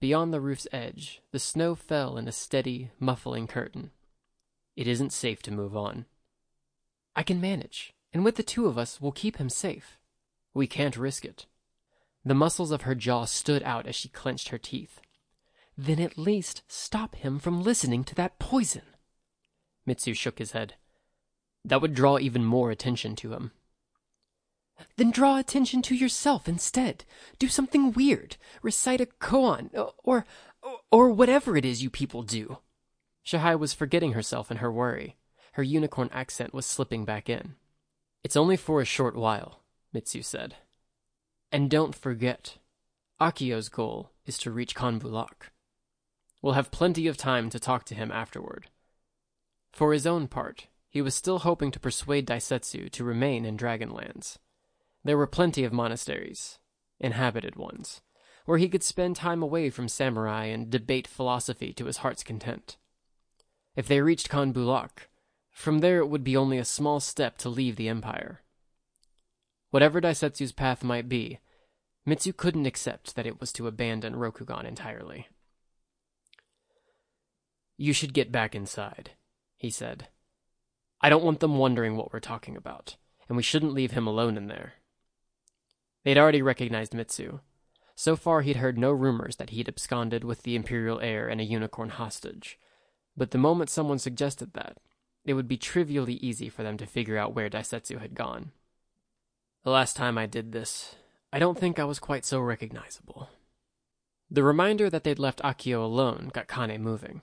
Beyond 0.00 0.33
the 0.33 0.40
roof's 0.40 0.66
edge, 0.73 1.21
the 1.31 1.38
snow 1.38 1.75
fell 1.75 2.16
in 2.16 2.26
a 2.26 2.33
steady, 2.33 2.90
muffling 2.99 3.47
curtain. 3.47 3.90
It 4.75 4.88
isn't 4.88 5.12
safe 5.12 5.43
to 5.43 5.52
move 5.52 5.76
on. 5.76 6.07
I 7.14 7.23
can 7.23 7.40
manage, 7.40 7.93
and 8.12 8.25
with 8.25 8.37
the 8.37 8.43
two 8.43 8.66
of 8.66 8.78
us, 8.78 9.00
we'll 9.00 9.12
keep 9.12 9.37
him 9.37 9.50
safe. 9.50 9.99
We 10.54 10.66
can't 10.66 10.97
risk 10.97 11.25
it. 11.25 11.47
The 12.25 12.35
muscles 12.35 12.71
of 12.71 12.83
her 12.83 12.95
jaw 12.95 13.26
stood 13.26 13.62
out 13.62 13.87
as 13.87 13.95
she 13.95 14.09
clenched 14.09 14.49
her 14.49 14.59
teeth. 14.59 15.00
Then 15.76 16.00
at 16.00 16.16
least 16.16 16.62
stop 16.69 17.16
him 17.16 17.38
from 17.38 17.62
listening 17.62 18.04
to 18.04 18.14
that 18.14 18.38
poison. 18.38 18.83
Mitsu 19.85 20.14
shook 20.14 20.38
his 20.38 20.52
head. 20.52 20.75
That 21.64 21.80
would 21.80 21.94
draw 21.94 22.18
even 22.18 22.44
more 22.44 22.71
attention 22.71 23.16
to 23.16 23.33
him. 23.33 23.52
Then 24.97 25.11
draw 25.11 25.38
attention 25.38 25.83
to 25.83 25.94
yourself 25.94 26.49
instead. 26.49 27.04
Do 27.38 27.49
something 27.49 27.92
weird. 27.92 28.37
Recite 28.62 29.00
a 29.00 29.06
koan, 29.06 29.71
or, 30.02 30.26
or, 30.90 31.11
whatever 31.11 31.56
it 31.56 31.64
is 31.64 31.83
you 31.83 31.90
people 31.90 32.23
do. 32.23 32.59
Shahai 33.23 33.54
was 33.54 33.73
forgetting 33.73 34.12
herself 34.12 34.50
in 34.50 34.59
her 34.59 34.73
worry. 34.73 35.16
Her 35.52 35.62
unicorn 35.62 36.11
accent 36.12 36.52
was 36.52 36.66
slipping 36.66 37.04
back 37.04 37.28
in. 37.28 37.54
It's 38.23 38.37
only 38.37 38.56
for 38.56 38.80
a 38.80 38.87
short 38.87 39.16
while, 39.16 39.61
Mitsu 39.92 40.23
said. 40.23 40.56
And 41.52 41.71
don't 41.71 41.94
forget, 41.94 42.59
Akio's 43.21 43.68
goal 43.68 44.11
is 44.26 44.37
to 44.38 44.50
reach 44.50 44.75
Khan 44.75 44.99
Bulak. 44.99 45.50
We'll 46.42 46.54
have 46.54 46.71
plenty 46.71 47.06
of 47.06 47.16
time 47.16 47.49
to 47.50 47.61
talk 47.61 47.85
to 47.85 47.94
him 47.94 48.11
afterward. 48.11 48.66
For 49.73 49.92
his 49.92 50.06
own 50.06 50.26
part, 50.26 50.66
he 50.95 51.03
was 51.03 51.13
still 51.13 51.41
hoping 51.41 51.73
to 51.73 51.81
persuade 51.81 52.25
Daisetsu 52.25 52.89
to 52.89 53.03
remain 53.03 53.45
in 53.45 53.57
Dragonlands. 53.57 54.39
There 55.03 55.19
were 55.19 55.27
plenty 55.27 55.65
of 55.65 55.73
monasteries, 55.73 56.61
inhabited 57.01 57.57
ones, 57.57 58.01
where 58.45 58.59
he 58.59 58.69
could 58.69 58.85
spend 58.85 59.17
time 59.17 59.43
away 59.43 59.71
from 59.71 59.89
samurai 59.89 60.45
and 60.45 60.71
debate 60.71 61.09
philosophy 61.09 61.73
to 61.73 61.87
his 61.87 61.97
heart's 61.97 62.23
content. 62.23 62.77
If 63.75 63.89
they 63.89 64.03
reached 64.03 64.29
Khan 64.29 64.53
Bulak, 64.55 65.09
from 65.51 65.81
there 65.81 65.99
it 65.99 66.07
would 66.07 66.23
be 66.23 66.37
only 66.37 66.59
a 66.59 66.65
small 66.65 67.01
step 67.01 67.39
to 67.39 67.49
leave 67.49 67.75
the 67.75 67.89
Empire. 67.89 68.43
Whatever 69.71 70.01
Daisetsu's 70.01 70.53
path 70.53 70.85
might 70.85 71.09
be, 71.09 71.41
Mitsu 72.07 72.33
couldn't 72.33 72.67
accept 72.67 73.17
that 73.17 73.27
it 73.27 73.41
was 73.41 73.53
to 73.55 73.67
abandon 73.67 74.15
Rokugan 74.15 74.65
entirely. 74.65 75.27
You 77.77 77.93
should 77.93 78.15
get 78.15 78.31
back 78.31 78.55
inside, 78.55 79.11
he 79.57 79.71
said. 79.71 80.07
I 81.05 81.11
don't 81.11 81.23
want 81.23 81.41
them 81.41 81.59
wondering 81.59 81.99
what 81.99 82.15
we're 82.15 82.19
talking 82.19 82.57
about, 82.57 82.97
and 83.29 83.37
we 83.37 83.43
shouldn't 83.43 83.75
leave 83.75 83.91
him 83.91 84.07
alone 84.07 84.39
in 84.39 84.47
there. 84.47 84.73
They'd 86.03 86.17
already 86.17 86.41
recognized 86.41 86.95
Mitsu. 86.95 87.41
So 87.95 88.17
far, 88.17 88.41
he'd 88.41 88.57
heard 88.57 88.79
no 88.79 88.91
rumors 88.91 89.37
that 89.37 89.51
he'd 89.51 89.69
absconded 89.69 90.25
with 90.25 90.45
the 90.45 90.57
Imperial 90.57 91.01
heir 91.01 91.29
and 91.29 91.43
a 91.43 91.45
unicorn 91.45 91.91
hostage. 91.91 92.59
But 93.15 93.33
the 93.33 93.37
moment 93.37 93.69
someone 93.69 93.99
suggested 93.99 94.55
that, 94.55 94.79
it 95.27 95.35
would 95.35 95.47
be 95.47 95.59
trivially 95.59 96.15
easy 96.15 96.49
for 96.49 96.63
them 96.63 96.79
to 96.79 96.87
figure 96.87 97.19
out 97.19 97.35
where 97.35 97.51
Daisetsu 97.51 98.01
had 98.01 98.15
gone. 98.15 98.53
The 99.63 99.71
last 99.73 99.97
time 99.97 100.17
I 100.17 100.25
did 100.25 100.53
this, 100.53 100.95
I 101.31 101.39
don't 101.39 101.59
think 101.59 101.79
I 101.79 101.85
was 101.85 101.99
quite 101.99 102.25
so 102.25 102.41
recognizable. 102.41 103.29
The 104.31 104.43
reminder 104.43 104.89
that 104.89 105.05
they'd 105.05 105.19
left 105.19 105.43
Akio 105.43 105.85
alone 105.85 106.31
got 106.33 106.49
Kane 106.49 106.83
moving. 106.83 107.21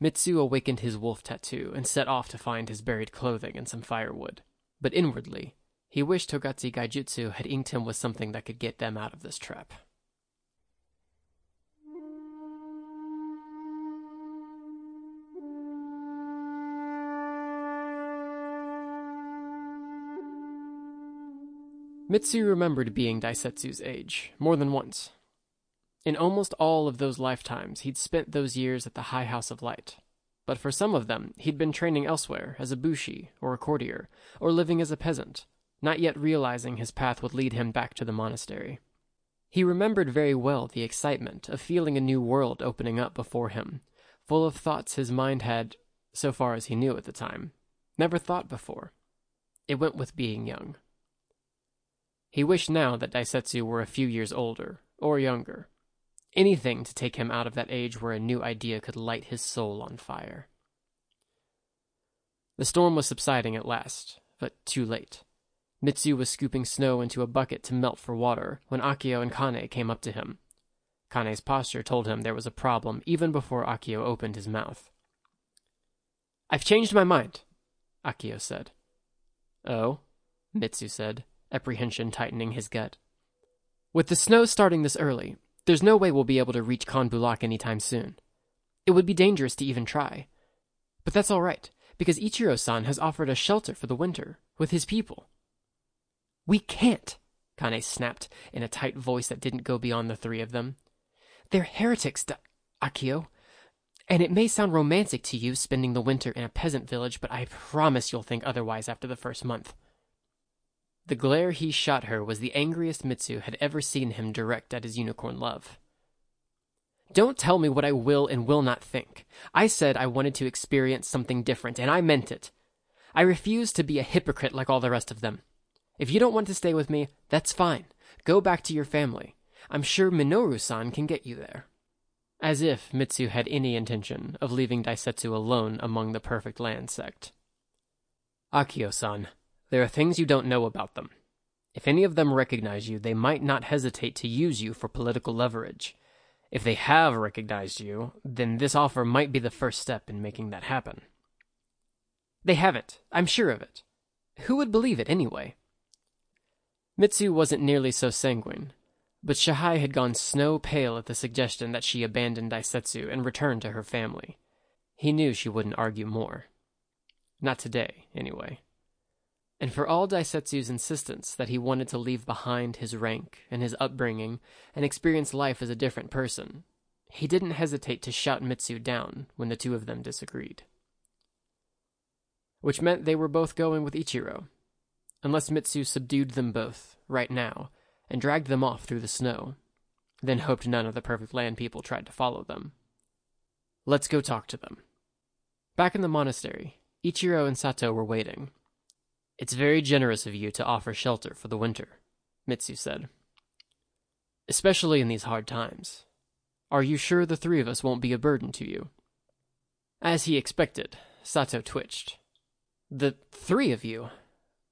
Mitsu 0.00 0.38
awakened 0.38 0.80
his 0.80 0.96
wolf 0.96 1.24
tattoo 1.24 1.72
and 1.74 1.86
set 1.86 2.06
off 2.06 2.28
to 2.28 2.38
find 2.38 2.68
his 2.68 2.82
buried 2.82 3.10
clothing 3.10 3.56
and 3.56 3.68
some 3.68 3.82
firewood. 3.82 4.42
But 4.80 4.94
inwardly, 4.94 5.56
he 5.88 6.04
wished 6.04 6.30
Togashi 6.30 6.72
Gaijutsu 6.72 7.32
had 7.32 7.46
inked 7.46 7.70
him 7.70 7.84
with 7.84 7.96
something 7.96 8.30
that 8.32 8.44
could 8.44 8.60
get 8.60 8.78
them 8.78 8.96
out 8.96 9.12
of 9.12 9.22
this 9.22 9.38
trap. 9.38 9.72
Mitsu 22.10 22.46
remembered 22.46 22.94
being 22.94 23.20
Daisetsu's 23.20 23.82
age, 23.82 24.32
more 24.38 24.56
than 24.56 24.72
once. 24.72 25.10
In 26.08 26.16
almost 26.16 26.54
all 26.54 26.88
of 26.88 26.96
those 26.96 27.18
lifetimes, 27.18 27.80
he'd 27.80 27.98
spent 27.98 28.32
those 28.32 28.56
years 28.56 28.86
at 28.86 28.94
the 28.94 29.12
High 29.12 29.26
House 29.26 29.50
of 29.50 29.60
Light. 29.60 29.98
But 30.46 30.56
for 30.56 30.72
some 30.72 30.94
of 30.94 31.06
them, 31.06 31.34
he'd 31.36 31.58
been 31.58 31.70
training 31.70 32.06
elsewhere 32.06 32.56
as 32.58 32.72
a 32.72 32.78
bushi 32.78 33.30
or 33.42 33.52
a 33.52 33.58
courtier, 33.58 34.08
or 34.40 34.50
living 34.50 34.80
as 34.80 34.90
a 34.90 34.96
peasant, 34.96 35.44
not 35.82 36.00
yet 36.00 36.18
realizing 36.18 36.78
his 36.78 36.90
path 36.90 37.22
would 37.22 37.34
lead 37.34 37.52
him 37.52 37.72
back 37.72 37.92
to 37.92 38.06
the 38.06 38.12
monastery. 38.12 38.78
He 39.50 39.62
remembered 39.62 40.08
very 40.08 40.34
well 40.34 40.66
the 40.66 40.80
excitement 40.80 41.50
of 41.50 41.60
feeling 41.60 41.98
a 41.98 42.00
new 42.00 42.22
world 42.22 42.62
opening 42.62 42.98
up 42.98 43.12
before 43.12 43.50
him, 43.50 43.82
full 44.26 44.46
of 44.46 44.56
thoughts 44.56 44.94
his 44.94 45.12
mind 45.12 45.42
had, 45.42 45.76
so 46.14 46.32
far 46.32 46.54
as 46.54 46.68
he 46.68 46.74
knew 46.74 46.96
at 46.96 47.04
the 47.04 47.12
time, 47.12 47.52
never 47.98 48.16
thought 48.16 48.48
before. 48.48 48.94
It 49.66 49.74
went 49.74 49.94
with 49.94 50.16
being 50.16 50.46
young. 50.46 50.76
He 52.30 52.42
wished 52.42 52.70
now 52.70 52.96
that 52.96 53.12
Daisetsu 53.12 53.60
were 53.60 53.82
a 53.82 53.86
few 53.86 54.06
years 54.06 54.32
older, 54.32 54.80
or 54.96 55.18
younger. 55.18 55.68
Anything 56.38 56.84
to 56.84 56.94
take 56.94 57.16
him 57.16 57.32
out 57.32 57.48
of 57.48 57.54
that 57.54 57.66
age 57.68 58.00
where 58.00 58.12
a 58.12 58.20
new 58.20 58.44
idea 58.44 58.80
could 58.80 58.94
light 58.94 59.24
his 59.24 59.42
soul 59.42 59.82
on 59.82 59.96
fire. 59.96 60.46
The 62.56 62.64
storm 62.64 62.94
was 62.94 63.08
subsiding 63.08 63.56
at 63.56 63.66
last, 63.66 64.20
but 64.38 64.54
too 64.64 64.84
late. 64.84 65.24
Mitsu 65.82 66.16
was 66.16 66.30
scooping 66.30 66.64
snow 66.64 67.00
into 67.00 67.22
a 67.22 67.26
bucket 67.26 67.64
to 67.64 67.74
melt 67.74 67.98
for 67.98 68.14
water 68.14 68.60
when 68.68 68.80
Akio 68.80 69.20
and 69.20 69.34
Kane 69.34 69.66
came 69.66 69.90
up 69.90 70.00
to 70.02 70.12
him. 70.12 70.38
Kane's 71.10 71.40
posture 71.40 71.82
told 71.82 72.06
him 72.06 72.22
there 72.22 72.36
was 72.36 72.46
a 72.46 72.52
problem 72.52 73.02
even 73.04 73.32
before 73.32 73.66
Akio 73.66 73.98
opened 73.98 74.36
his 74.36 74.46
mouth. 74.46 74.90
I've 76.50 76.64
changed 76.64 76.94
my 76.94 77.02
mind, 77.02 77.40
Akio 78.04 78.40
said. 78.40 78.70
Oh? 79.66 79.98
Mitsu 80.54 80.86
said, 80.86 81.24
apprehension 81.50 82.12
tightening 82.12 82.52
his 82.52 82.68
gut. 82.68 82.96
With 83.92 84.06
the 84.06 84.14
snow 84.14 84.44
starting 84.44 84.84
this 84.84 84.96
early, 84.96 85.36
there's 85.68 85.82
no 85.82 85.98
way 85.98 86.10
we'll 86.10 86.24
be 86.24 86.38
able 86.38 86.54
to 86.54 86.62
reach 86.62 86.86
Khan 86.86 87.10
Bulak 87.10 87.44
anytime 87.44 87.78
soon. 87.78 88.16
It 88.86 88.92
would 88.92 89.04
be 89.04 89.12
dangerous 89.12 89.54
to 89.56 89.66
even 89.66 89.84
try. 89.84 90.26
But 91.04 91.12
that's 91.12 91.30
all 91.30 91.42
right, 91.42 91.70
because 91.98 92.18
Ichiro-san 92.18 92.84
has 92.84 92.98
offered 92.98 93.28
us 93.28 93.36
shelter 93.36 93.74
for 93.74 93.86
the 93.86 93.94
winter, 93.94 94.38
with 94.56 94.70
his 94.70 94.86
people. 94.86 95.28
We 96.46 96.58
can't, 96.58 97.18
Kane 97.58 97.82
snapped 97.82 98.30
in 98.50 98.62
a 98.62 98.68
tight 98.68 98.96
voice 98.96 99.28
that 99.28 99.40
didn't 99.40 99.64
go 99.64 99.76
beyond 99.76 100.08
the 100.08 100.16
three 100.16 100.40
of 100.40 100.52
them. 100.52 100.76
They're 101.50 101.64
heretics, 101.64 102.24
Akio. 102.82 103.26
And 104.08 104.22
it 104.22 104.32
may 104.32 104.48
sound 104.48 104.72
romantic 104.72 105.22
to 105.24 105.36
you 105.36 105.54
spending 105.54 105.92
the 105.92 106.00
winter 106.00 106.30
in 106.30 106.44
a 106.44 106.48
peasant 106.48 106.88
village, 106.88 107.20
but 107.20 107.30
I 107.30 107.44
promise 107.44 108.10
you'll 108.10 108.22
think 108.22 108.42
otherwise 108.46 108.88
after 108.88 109.06
the 109.06 109.16
first 109.16 109.44
month. 109.44 109.74
The 111.08 111.16
glare 111.16 111.52
he 111.52 111.70
shot 111.70 112.04
her 112.04 112.22
was 112.22 112.38
the 112.38 112.54
angriest 112.54 113.02
Mitsu 113.02 113.38
had 113.40 113.56
ever 113.62 113.80
seen 113.80 114.10
him 114.10 114.30
direct 114.30 114.74
at 114.74 114.84
his 114.84 114.98
unicorn 114.98 115.40
love. 115.40 115.78
Don't 117.14 117.38
tell 117.38 117.58
me 117.58 117.70
what 117.70 117.86
I 117.86 117.92
will 117.92 118.26
and 118.26 118.46
will 118.46 118.60
not 118.60 118.84
think. 118.84 119.24
I 119.54 119.68
said 119.68 119.96
I 119.96 120.06
wanted 120.06 120.34
to 120.34 120.46
experience 120.46 121.08
something 121.08 121.42
different, 121.42 121.78
and 121.78 121.90
I 121.90 122.02
meant 122.02 122.30
it. 122.30 122.50
I 123.14 123.22
refuse 123.22 123.72
to 123.72 123.82
be 123.82 123.98
a 123.98 124.02
hypocrite 124.02 124.52
like 124.52 124.68
all 124.68 124.80
the 124.80 124.90
rest 124.90 125.10
of 125.10 125.22
them. 125.22 125.40
If 125.98 126.10
you 126.10 126.20
don't 126.20 126.34
want 126.34 126.46
to 126.48 126.54
stay 126.54 126.74
with 126.74 126.90
me, 126.90 127.08
that's 127.30 127.54
fine. 127.54 127.86
Go 128.24 128.42
back 128.42 128.62
to 128.64 128.74
your 128.74 128.84
family. 128.84 129.34
I'm 129.70 129.82
sure 129.82 130.10
Minoru 130.10 130.60
san 130.60 130.90
can 130.90 131.06
get 131.06 131.24
you 131.24 131.36
there. 131.36 131.64
As 132.42 132.60
if 132.60 132.92
Mitsu 132.92 133.28
had 133.28 133.48
any 133.48 133.76
intention 133.76 134.36
of 134.42 134.52
leaving 134.52 134.84
Daisetsu 134.84 135.34
alone 135.34 135.80
among 135.82 136.12
the 136.12 136.20
Perfect 136.20 136.60
Land 136.60 136.90
sect. 136.90 137.32
Akio 138.52 138.92
san, 138.92 139.28
there 139.70 139.82
are 139.82 139.88
things 139.88 140.18
you 140.18 140.26
don't 140.26 140.46
know 140.46 140.64
about 140.64 140.94
them. 140.94 141.10
If 141.74 141.86
any 141.86 142.04
of 142.04 142.14
them 142.14 142.32
recognize 142.32 142.88
you, 142.88 142.98
they 142.98 143.14
might 143.14 143.42
not 143.42 143.64
hesitate 143.64 144.14
to 144.16 144.28
use 144.28 144.62
you 144.62 144.74
for 144.74 144.88
political 144.88 145.34
leverage. 145.34 145.96
If 146.50 146.64
they 146.64 146.74
have 146.74 147.14
recognized 147.14 147.80
you, 147.80 148.12
then 148.24 148.58
this 148.58 148.74
offer 148.74 149.04
might 149.04 149.32
be 149.32 149.38
the 149.38 149.50
first 149.50 149.80
step 149.80 150.08
in 150.08 150.22
making 150.22 150.50
that 150.50 150.64
happen. 150.64 151.02
They 152.44 152.54
haven't. 152.54 153.00
I'm 153.12 153.26
sure 153.26 153.50
of 153.50 153.60
it. 153.60 153.82
Who 154.40 154.56
would 154.56 154.72
believe 154.72 154.98
it 154.98 155.10
anyway? 155.10 155.56
Mitsu 156.96 157.32
wasn't 157.32 157.62
nearly 157.62 157.90
so 157.92 158.10
sanguine, 158.10 158.72
but 159.22 159.36
Shahai 159.36 159.78
had 159.78 159.92
gone 159.92 160.14
snow 160.14 160.58
pale 160.58 160.96
at 160.96 161.06
the 161.06 161.14
suggestion 161.14 161.72
that 161.72 161.84
she 161.84 162.02
abandon 162.02 162.48
Daisetsu 162.48 163.12
and 163.12 163.24
return 163.24 163.60
to 163.60 163.72
her 163.72 163.82
family. 163.82 164.38
He 164.96 165.12
knew 165.12 165.32
she 165.32 165.48
wouldn't 165.48 165.78
argue 165.78 166.06
more. 166.06 166.46
Not 167.40 167.58
today, 167.58 168.06
anyway. 168.16 168.60
And 169.60 169.72
for 169.72 169.86
all 169.86 170.06
Daisetsu's 170.06 170.70
insistence 170.70 171.34
that 171.34 171.48
he 171.48 171.58
wanted 171.58 171.88
to 171.88 171.98
leave 171.98 172.24
behind 172.24 172.76
his 172.76 172.94
rank 172.94 173.40
and 173.50 173.60
his 173.60 173.74
upbringing 173.80 174.38
and 174.74 174.84
experience 174.84 175.34
life 175.34 175.60
as 175.60 175.70
a 175.70 175.74
different 175.74 176.10
person, 176.10 176.62
he 177.10 177.26
didn't 177.26 177.52
hesitate 177.52 178.02
to 178.02 178.12
shout 178.12 178.42
Mitsu 178.42 178.78
down 178.78 179.26
when 179.36 179.48
the 179.48 179.56
two 179.56 179.74
of 179.74 179.86
them 179.86 180.02
disagreed. 180.02 180.62
Which 182.60 182.82
meant 182.82 183.04
they 183.04 183.16
were 183.16 183.28
both 183.28 183.56
going 183.56 183.82
with 183.82 183.94
Ichiro, 183.94 184.44
unless 185.22 185.50
Mitsu 185.50 185.84
subdued 185.84 186.32
them 186.32 186.52
both, 186.52 186.96
right 187.08 187.30
now, 187.30 187.70
and 188.08 188.20
dragged 188.20 188.46
them 188.48 188.62
off 188.62 188.84
through 188.84 189.00
the 189.00 189.08
snow, 189.08 189.54
then 190.22 190.40
hoped 190.40 190.66
none 190.66 190.86
of 190.86 190.94
the 190.94 191.02
Perfect 191.02 191.34
Land 191.34 191.56
people 191.56 191.82
tried 191.82 192.06
to 192.06 192.12
follow 192.12 192.44
them. 192.44 192.72
Let's 193.86 194.08
go 194.08 194.20
talk 194.20 194.46
to 194.48 194.56
them. 194.56 194.78
Back 195.76 195.94
in 195.94 196.00
the 196.00 196.08
monastery, 196.08 196.78
Ichiro 197.04 197.46
and 197.46 197.56
Sato 197.56 197.92
were 197.92 198.04
waiting. 198.04 198.50
It's 199.38 199.52
very 199.54 199.80
generous 199.80 200.26
of 200.26 200.34
you 200.34 200.50
to 200.50 200.64
offer 200.64 200.92
shelter 200.92 201.32
for 201.32 201.46
the 201.46 201.56
winter, 201.56 202.00
Mitsu 202.46 202.74
said. 202.74 203.08
Especially 204.48 205.00
in 205.00 205.08
these 205.08 205.22
hard 205.22 205.46
times. 205.46 206.04
Are 206.70 206.82
you 206.82 206.96
sure 206.96 207.24
the 207.24 207.36
three 207.36 207.60
of 207.60 207.68
us 207.68 207.84
won't 207.84 208.02
be 208.02 208.12
a 208.12 208.18
burden 208.18 208.50
to 208.52 208.68
you? 208.68 208.88
As 210.02 210.24
he 210.24 210.36
expected, 210.36 210.96
Sato 211.22 211.60
twitched. 211.60 212.18
The 212.90 213.14
three 213.30 213.70
of 213.70 213.84
you? 213.84 214.08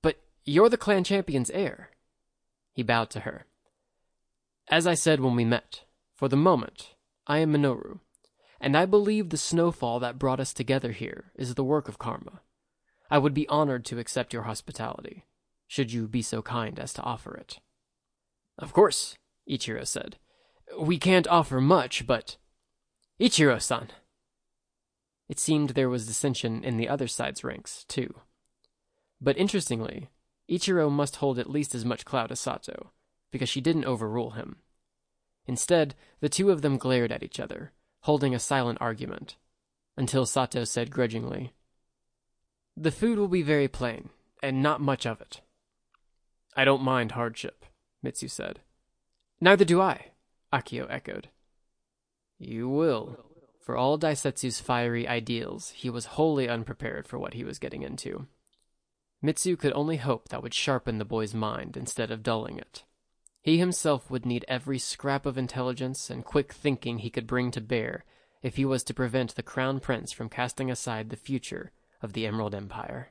But 0.03 0.21
you're 0.45 0.69
the 0.69 0.77
clan 0.77 1.05
champion's 1.05 1.51
heir. 1.51 1.91
He 2.73 2.83
bowed 2.83 3.11
to 3.11 3.21
her. 3.21 3.47
As 4.69 4.87
I 4.87 4.95
said 4.95 5.21
when 5.21 5.37
we 5.37 5.45
met, 5.45 5.85
for 6.15 6.29
the 6.29 6.37
moment, 6.37 6.95
I 7.27 7.39
am 7.39 7.53
Minoru, 7.53 8.01
and 8.61 8.77
I 8.77 8.85
believe 8.85 9.31
the 9.31 9.37
snowfall 9.37 10.01
that 10.01 10.19
brought 10.19 10.41
us 10.41 10.53
together 10.53 10.93
here 10.93 11.33
is 11.37 11.55
the 11.55 11.65
work 11.65 11.89
of 11.89 11.99
karma. 11.99 12.41
I 13.11 13.19
would 13.19 13.35
be 13.35 13.49
honored 13.49 13.85
to 13.87 13.99
accept 13.99 14.33
your 14.33 14.43
hospitality, 14.43 15.25
should 15.67 15.93
you 15.93 16.09
be 16.09 16.23
so 16.23 16.43
kind 16.43 16.79
as 16.79 16.93
to 16.95 17.03
offer 17.03 17.35
it. 17.37 17.59
Of 18.59 18.73
course, 18.73 19.17
Ichiro 19.49 19.87
said. 19.87 20.17
We 20.79 20.99
can't 20.99 21.29
offer 21.29 21.61
much, 21.61 22.07
but. 22.07 22.37
Ichiro 23.21 23.61
san! 23.61 23.91
It 25.29 25.39
seemed 25.39 25.71
there 25.71 25.89
was 25.89 26.07
dissension 26.07 26.63
in 26.63 26.77
the 26.77 26.89
other 26.89 27.09
side's 27.09 27.45
ranks, 27.45 27.85
too. 27.89 28.15
But 29.21 29.39
interestingly, 29.39 30.09
Ichiro 30.49 30.91
must 30.91 31.17
hold 31.17 31.39
at 31.39 31.51
least 31.51 31.75
as 31.75 31.85
much 31.85 32.05
clout 32.05 32.31
as 32.31 32.41
Sato, 32.41 32.93
because 33.31 33.49
she 33.49 33.61
didn't 33.61 33.85
overrule 33.85 34.31
him. 34.31 34.57
Instead, 35.47 35.95
the 36.21 36.29
two 36.29 36.51
of 36.51 36.63
them 36.63 36.77
glared 36.77 37.13
at 37.13 37.23
each 37.23 37.41
other, 37.41 37.73
holding 38.03 38.35
a 38.35 38.39
silent 38.39 38.79
argument, 38.81 39.37
until 39.97 40.27
Sato 40.27 40.65
said 40.65 40.91
grudgingly, 40.91 41.55
The 42.77 42.91
food 42.91 43.19
will 43.19 43.29
be 43.29 43.43
very 43.43 43.69
plain, 43.69 44.11
and 44.43 44.63
not 44.63 44.83
much 44.83 45.07
of 45.07 45.21
it. 45.21 45.41
I 46.55 46.65
don't 46.65 46.83
mind 46.83 47.13
hardship, 47.13 47.65
Mitsu 48.03 48.29
said. 48.29 48.61
Neither 49.41 49.65
do 49.65 49.81
I, 49.81 50.13
Akio 50.53 50.87
echoed. 50.91 51.29
You 52.39 52.69
will. 52.69 53.25
For 53.61 53.77
all 53.77 53.99
Daisetsu's 53.99 54.61
fiery 54.61 55.09
ideals, 55.09 55.71
he 55.71 55.89
was 55.89 56.07
wholly 56.07 56.49
unprepared 56.49 57.09
for 57.09 57.19
what 57.19 57.35
he 57.35 57.45
was 57.45 57.59
getting 57.59 57.83
into. 57.83 58.27
Mitsu 59.23 59.57
could 59.57 59.73
only 59.73 59.97
hope 59.97 60.29
that 60.29 60.43
would 60.43 60.55
sharpen 60.55 60.99
the 60.99 61.05
boy's 61.05 61.35
mind 61.35 61.77
instead 61.77 62.11
of 62.11 62.23
dulling 62.23 62.59
it. 62.59 62.85
He 63.41 63.59
himself 63.59 64.11
would 64.11 64.27
need 64.27 64.45
every 64.49 64.79
scrap 64.79 65.25
of 65.25 65.39
intelligence 65.39 66.11
and 66.11 66.25
quick 66.25 66.53
thinking 66.53 66.99
he 66.99 67.11
could 67.11 67.27
bring 67.27 67.51
to 67.53 67.61
bear 67.61 68.05
if 68.43 68.57
he 68.57 68.65
was 68.65 68.85
to 68.85 68.95
prevent 68.95 69.35
the 69.35 69.43
Crown 69.43 69.81
Prince 69.81 70.13
from 70.13 70.29
casting 70.29 70.71
aside 70.71 71.09
the 71.09 71.17
future 71.17 71.73
of 72.07 72.13
the 72.13 72.25
Emerald 72.25 72.55
Empire. 72.55 73.11